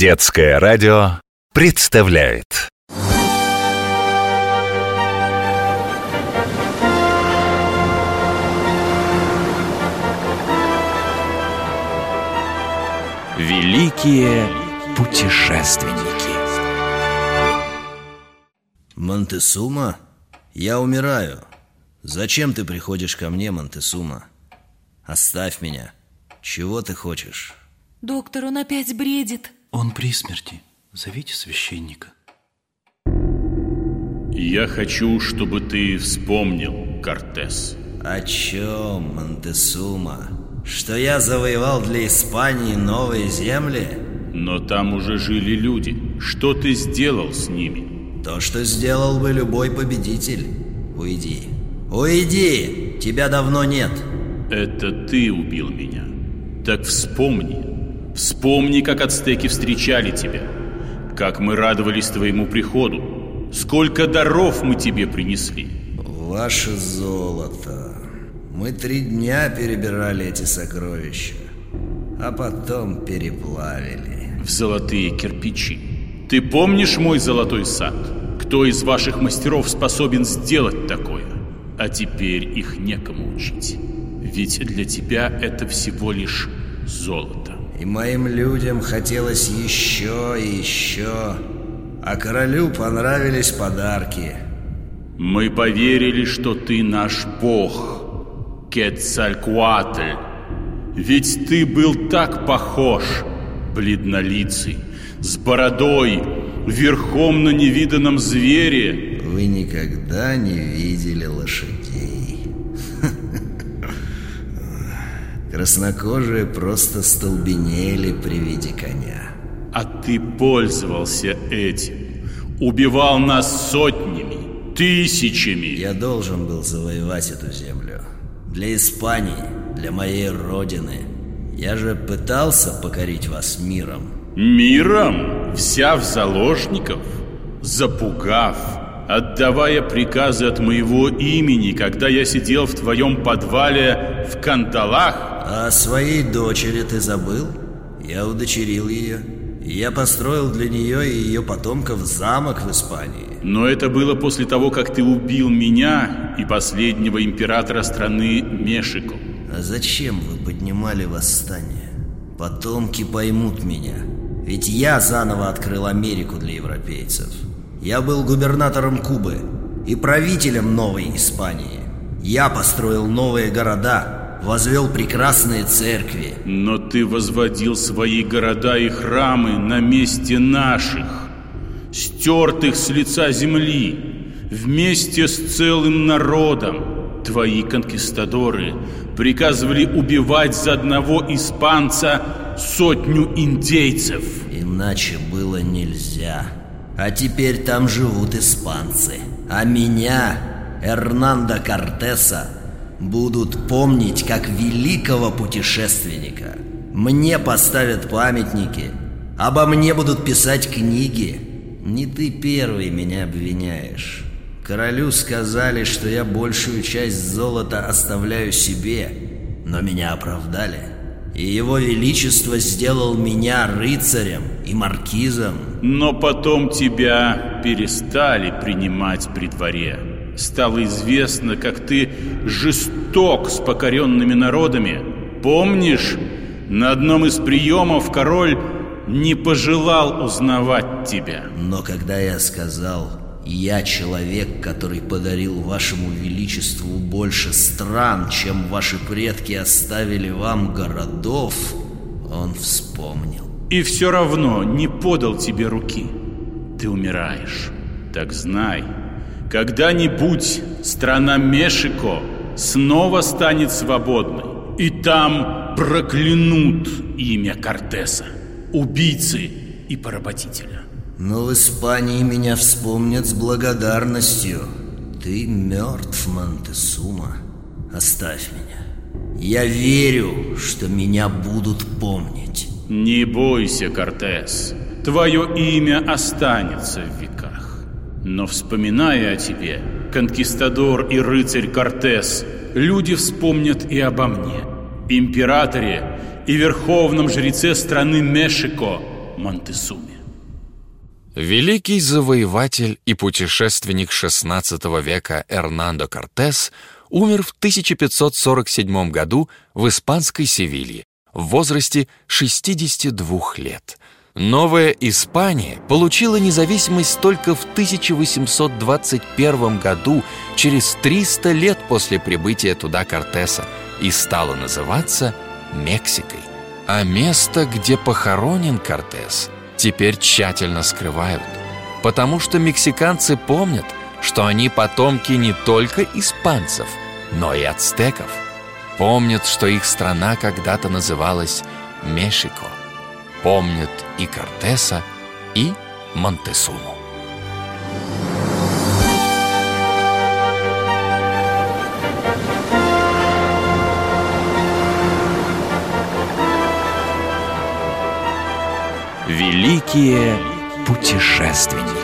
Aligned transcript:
Детское 0.00 0.58
радио 0.58 1.20
представляет 1.52 2.70
Великие 13.36 14.48
путешественники 14.96 15.92
Монтесума? 18.96 19.98
Я 20.54 20.80
умираю. 20.80 21.44
Зачем 22.02 22.54
ты 22.54 22.64
приходишь 22.64 23.16
ко 23.16 23.28
мне, 23.28 23.50
Монтесума? 23.50 24.24
Оставь 25.04 25.60
меня. 25.60 25.92
Чего 26.40 26.80
ты 26.80 26.94
хочешь? 26.94 27.52
Доктор, 28.00 28.46
он 28.46 28.56
опять 28.56 28.96
бредит. 28.96 29.52
Он 29.70 29.92
при 29.92 30.12
смерти. 30.12 30.60
Зовите 30.92 31.34
священника. 31.34 32.08
Я 34.32 34.66
хочу, 34.66 35.20
чтобы 35.20 35.60
ты 35.60 35.96
вспомнил, 35.98 37.00
Кортес. 37.02 37.76
О 38.02 38.20
чем, 38.20 39.14
Монтесума? 39.14 40.28
Что 40.64 40.96
я 40.96 41.20
завоевал 41.20 41.82
для 41.82 42.06
Испании 42.06 42.74
новые 42.74 43.28
земли? 43.28 43.86
Но 44.32 44.58
там 44.58 44.94
уже 44.94 45.18
жили 45.18 45.54
люди. 45.54 45.96
Что 46.18 46.54
ты 46.54 46.74
сделал 46.74 47.32
с 47.32 47.48
ними? 47.48 48.22
То, 48.22 48.40
что 48.40 48.64
сделал 48.64 49.20
бы 49.20 49.32
любой 49.32 49.70
победитель. 49.70 50.46
Уйди. 50.96 51.44
Уйди! 51.90 52.98
Тебя 53.00 53.28
давно 53.28 53.64
нет. 53.64 53.90
Это 54.50 54.92
ты 55.06 55.32
убил 55.32 55.70
меня. 55.70 56.04
Так 56.64 56.82
вспомни. 56.82 57.70
Вспомни, 58.14 58.80
как 58.80 59.00
ацтеки 59.00 59.46
встречали 59.46 60.10
тебя. 60.10 60.42
Как 61.16 61.40
мы 61.40 61.56
радовались 61.56 62.08
твоему 62.08 62.46
приходу. 62.46 63.48
Сколько 63.52 64.06
даров 64.06 64.62
мы 64.62 64.74
тебе 64.74 65.06
принесли. 65.06 65.68
Ваше 65.98 66.76
золото. 66.76 67.96
Мы 68.54 68.72
три 68.72 69.00
дня 69.00 69.48
перебирали 69.48 70.26
эти 70.26 70.44
сокровища, 70.44 71.34
а 72.20 72.30
потом 72.30 73.04
переплавили. 73.04 74.40
В 74.44 74.50
золотые 74.50 75.16
кирпичи. 75.16 76.26
Ты 76.28 76.42
помнишь 76.42 76.98
мой 76.98 77.18
золотой 77.18 77.64
сад? 77.64 77.94
Кто 78.40 78.64
из 78.64 78.82
ваших 78.82 79.20
мастеров 79.20 79.68
способен 79.68 80.24
сделать 80.24 80.86
такое? 80.86 81.24
А 81.78 81.88
теперь 81.88 82.58
их 82.58 82.78
некому 82.78 83.34
учить. 83.34 83.76
Ведь 84.20 84.58
для 84.60 84.84
тебя 84.84 85.28
это 85.28 85.66
всего 85.66 86.12
лишь 86.12 86.48
золото. 86.86 87.39
И 87.80 87.84
моим 87.86 88.26
людям 88.26 88.82
хотелось 88.82 89.48
еще 89.48 90.36
и 90.38 90.58
еще. 90.58 91.34
А 92.02 92.16
королю 92.16 92.68
понравились 92.68 93.52
подарки. 93.52 94.36
Мы 95.16 95.48
поверили, 95.48 96.26
что 96.26 96.54
ты 96.54 96.82
наш 96.82 97.24
бог, 97.40 98.68
Кетцалькуатль. 98.70 100.14
Ведь 100.94 101.48
ты 101.48 101.64
был 101.64 102.08
так 102.10 102.44
похож, 102.44 103.02
бледнолицый, 103.74 104.76
с 105.20 105.38
бородой, 105.38 106.22
верхом 106.66 107.44
на 107.44 107.50
невиданном 107.50 108.18
звере. 108.18 109.22
Вы 109.24 109.46
никогда 109.46 110.36
не 110.36 110.58
видели 110.58 111.24
лошадей. 111.24 112.09
Краснокожие 115.60 116.46
просто 116.46 117.02
столбенели 117.02 118.14
при 118.14 118.38
виде 118.38 118.70
коня. 118.70 119.32
А 119.74 119.84
ты 119.84 120.18
пользовался 120.18 121.36
этим. 121.50 122.30
Убивал 122.60 123.18
нас 123.18 123.70
сотнями, 123.70 124.74
тысячами. 124.74 125.66
Я 125.66 125.92
должен 125.92 126.46
был 126.46 126.62
завоевать 126.62 127.30
эту 127.30 127.52
землю. 127.52 128.00
Для 128.46 128.74
Испании, 128.74 129.44
для 129.76 129.92
моей 129.92 130.30
родины. 130.30 131.02
Я 131.54 131.76
же 131.76 131.94
пытался 131.94 132.80
покорить 132.82 133.28
вас 133.28 133.58
миром. 133.60 134.32
Миром, 134.36 135.52
взяв 135.52 136.02
заложников, 136.02 137.02
запугав, 137.60 138.56
отдавая 139.10 139.82
приказы 139.82 140.46
от 140.46 140.58
моего 140.58 141.10
имени, 141.10 141.72
когда 141.72 142.08
я 142.08 142.24
сидел 142.24 142.64
в 142.64 142.72
твоем 142.72 143.22
подвале 143.22 144.26
в 144.32 144.40
кандалах. 144.40 145.29
А 145.42 145.66
о 145.66 145.70
своей 145.70 146.22
дочери 146.22 146.82
ты 146.82 147.00
забыл? 147.00 147.48
Я 148.02 148.26
удочерил 148.26 148.88
ее. 148.88 149.20
Я 149.62 149.90
построил 149.90 150.50
для 150.50 150.68
нее 150.68 151.08
и 151.08 151.16
ее 151.16 151.42
потомков 151.42 152.00
замок 152.00 152.62
в 152.62 152.70
Испании. 152.70 153.38
Но 153.42 153.66
это 153.66 153.88
было 153.88 154.14
после 154.14 154.44
того, 154.44 154.70
как 154.70 154.92
ты 154.92 155.02
убил 155.02 155.48
меня 155.48 156.34
и 156.38 156.44
последнего 156.44 157.22
императора 157.22 157.82
страны 157.82 158.42
Мешико. 158.42 159.14
А 159.56 159.62
зачем 159.62 160.20
вы 160.20 160.44
поднимали 160.44 161.04
восстание? 161.04 161.90
Потомки 162.38 163.04
поймут 163.04 163.64
меня. 163.64 163.96
Ведь 164.44 164.68
я 164.68 165.00
заново 165.00 165.48
открыл 165.48 165.86
Америку 165.86 166.36
для 166.36 166.54
европейцев. 166.54 167.28
Я 167.80 168.00
был 168.00 168.24
губернатором 168.24 168.98
Кубы 168.98 169.38
и 169.86 169.94
правителем 169.94 170.74
новой 170.74 171.14
Испании. 171.16 171.80
Я 172.22 172.48
построил 172.48 173.06
новые 173.06 173.50
города, 173.50 174.19
возвел 174.42 174.88
прекрасные 174.88 175.64
церкви. 175.64 176.34
Но 176.44 176.78
ты 176.78 177.06
возводил 177.06 177.76
свои 177.76 178.22
города 178.22 178.76
и 178.76 178.88
храмы 178.88 179.58
на 179.58 179.80
месте 179.80 180.38
наших, 180.38 181.06
стертых 181.92 182.76
с 182.76 182.88
лица 182.90 183.32
земли, 183.32 184.20
вместе 184.50 185.28
с 185.28 185.56
целым 185.56 186.06
народом. 186.06 187.22
Твои 187.24 187.62
конкистадоры 187.62 188.74
приказывали 189.16 189.84
убивать 189.84 190.56
за 190.56 190.72
одного 190.72 191.22
испанца 191.28 192.56
сотню 192.58 193.32
индейцев. 193.36 194.24
Иначе 194.50 195.18
было 195.30 195.58
нельзя. 195.58 196.46
А 196.96 197.10
теперь 197.10 197.58
там 197.58 197.88
живут 197.88 198.34
испанцы. 198.34 199.20
А 199.48 199.64
меня, 199.64 200.38
Эрнандо 200.82 201.56
Кортеса, 201.64 202.48
будут 203.00 203.66
помнить 203.66 204.24
как 204.26 204.48
великого 204.48 205.30
путешественника. 205.30 206.56
Мне 206.92 207.38
поставят 207.38 208.10
памятники. 208.10 208.90
Обо 209.38 209.66
мне 209.66 209.94
будут 209.94 210.24
писать 210.24 210.70
книги. 210.70 211.40
Не 211.84 212.06
ты 212.06 212.30
первый 212.30 212.90
меня 212.90 213.24
обвиняешь. 213.24 214.24
Королю 214.62 215.10
сказали, 215.10 215.84
что 215.84 216.08
я 216.08 216.24
большую 216.24 216.82
часть 216.82 217.34
золота 217.34 217.86
оставляю 217.86 218.52
себе, 218.52 219.10
но 219.64 219.80
меня 219.80 220.12
оправдали. 220.12 220.80
И 221.34 221.46
его 221.46 221.78
величество 221.78 222.58
сделал 222.58 223.14
меня 223.14 223.66
рыцарем 223.66 224.42
и 224.66 224.74
маркизом. 224.74 225.54
Но 225.80 226.12
потом 226.12 226.68
тебя 226.68 227.60
перестали 227.64 228.52
принимать 228.60 229.28
при 229.34 229.46
дворе. 229.46 230.09
Стало 230.40 230.82
известно, 230.84 231.54
как 231.54 231.86
ты 231.86 232.08
жесток 232.46 233.50
с 233.50 233.58
покоренными 233.58 234.32
народами. 234.32 235.02
Помнишь, 235.42 236.16
на 236.70 236.92
одном 236.92 237.26
из 237.26 237.36
приемов 237.36 238.10
король 238.10 238.58
не 239.06 239.34
пожелал 239.34 240.24
узнавать 240.24 241.06
тебя. 241.06 241.44
Но 241.58 241.82
когда 241.82 242.18
я 242.18 242.38
сказал, 242.38 243.20
я 243.44 243.82
человек, 243.82 244.62
который 244.62 245.02
подарил 245.02 245.60
вашему 245.60 246.08
величеству 246.10 246.88
больше 246.88 247.52
стран, 247.52 248.30
чем 248.30 248.66
ваши 248.68 248.96
предки 248.98 249.52
оставили 249.52 250.30
вам 250.30 250.72
городов, 250.72 251.54
он 252.32 252.54
вспомнил. 252.54 253.44
И 253.68 253.82
все 253.82 254.10
равно 254.10 254.64
не 254.64 254.88
подал 254.88 255.36
тебе 255.36 255.68
руки. 255.68 256.06
Ты 256.80 256.88
умираешь. 256.88 257.68
Так 258.14 258.32
знай, 258.32 258.82
когда-нибудь 259.50 260.62
страна 260.82 261.36
Мешико 261.36 262.20
снова 262.56 263.20
станет 263.20 263.72
свободной. 263.72 264.44
И 264.78 264.88
там 264.88 265.74
проклянут 265.76 266.88
имя 267.18 267.54
Кортеса, 267.54 268.24
убийцы 268.72 269.50
и 269.88 269.96
поработителя. 269.96 270.82
Но 271.18 271.44
в 271.44 271.52
Испании 271.52 272.22
меня 272.22 272.56
вспомнят 272.56 273.26
с 273.26 273.34
благодарностью. 273.34 274.60
Ты 275.22 275.46
мертв, 275.46 276.28
Монтесума. 276.28 277.36
Оставь 277.92 278.48
меня. 278.52 278.86
Я 279.38 279.66
верю, 279.66 280.56
что 280.56 280.88
меня 280.88 281.28
будут 281.28 281.84
помнить. 281.98 282.68
Не 282.88 283.24
бойся, 283.24 283.90
Кортес. 283.90 284.74
Твое 285.04 285.46
имя 285.56 286.10
останется 286.10 287.02
в 287.02 287.20
веках. 287.20 287.39
Но 288.24 288.46
вспоминая 288.46 289.34
о 289.34 289.36
тебе, 289.36 289.82
конкистадор 290.12 291.08
и 291.08 291.18
рыцарь 291.18 291.68
Кортес, 291.68 292.44
люди 292.74 293.14
вспомнят 293.14 293.90
и 293.90 293.98
обо 294.00 294.26
мне, 294.26 294.60
императоре 295.08 296.20
и 296.46 296.56
верховном 296.56 297.30
жреце 297.30 297.74
страны 297.74 298.20
Мешико, 298.20 299.00
Монтесуме. 299.38 300.18
Великий 301.34 302.00
завоеватель 302.00 302.98
и 303.06 303.14
путешественник 303.14 304.10
XVI 304.10 305.00
века 305.00 305.44
Эрнандо 305.48 306.06
Кортес 306.06 306.72
умер 307.08 307.42
в 307.42 307.52
1547 307.58 309.10
году 309.10 309.48
в 309.72 309.88
испанской 309.88 310.44
Севилье 310.44 311.04
в 311.32 311.44
возрасте 311.46 312.08
62 312.26 313.54
лет. 313.56 313.98
Новая 314.34 314.90
Испания 314.90 315.78
получила 315.88 316.36
независимость 316.36 317.20
только 317.20 317.54
в 317.54 317.64
1821 317.64 319.78
году, 319.78 320.22
через 320.56 320.96
300 321.02 321.52
лет 321.52 321.78
после 321.88 322.20
прибытия 322.20 322.74
туда 322.74 323.04
Кортеса, 323.04 323.66
и 324.00 324.10
стала 324.10 324.54
называться 324.54 325.34
Мексикой. 325.72 326.40
А 326.86 327.04
место, 327.04 327.66
где 327.66 327.96
похоронен 327.96 328.78
Кортес– 328.78 329.50
теперь 329.80 330.18
тщательно 330.18 330.82
скрывают, 330.82 331.42
потому 332.02 332.38
что 332.38 332.58
мексиканцы 332.58 333.36
помнят, 333.36 333.86
что 334.20 334.44
они 334.44 334.68
потомки 334.68 335.32
не 335.32 335.54
только 335.54 336.06
испанцев, 336.14 336.86
но 337.32 337.54
и 337.54 337.62
ацтеков. 337.62 338.30
Помнят, 338.98 339.46
что 339.46 339.66
их 339.66 339.86
страна 339.86 340.36
когда-то 340.36 340.90
называлась 340.90 341.62
Мешико. 342.02 342.66
Помнят 343.42 343.88
и 344.18 344.26
Кортеса, 344.26 345.02
и 345.54 345.72
Монтесуму. 346.14 346.94
Великие 359.26 360.36
путешественники. 360.86 361.99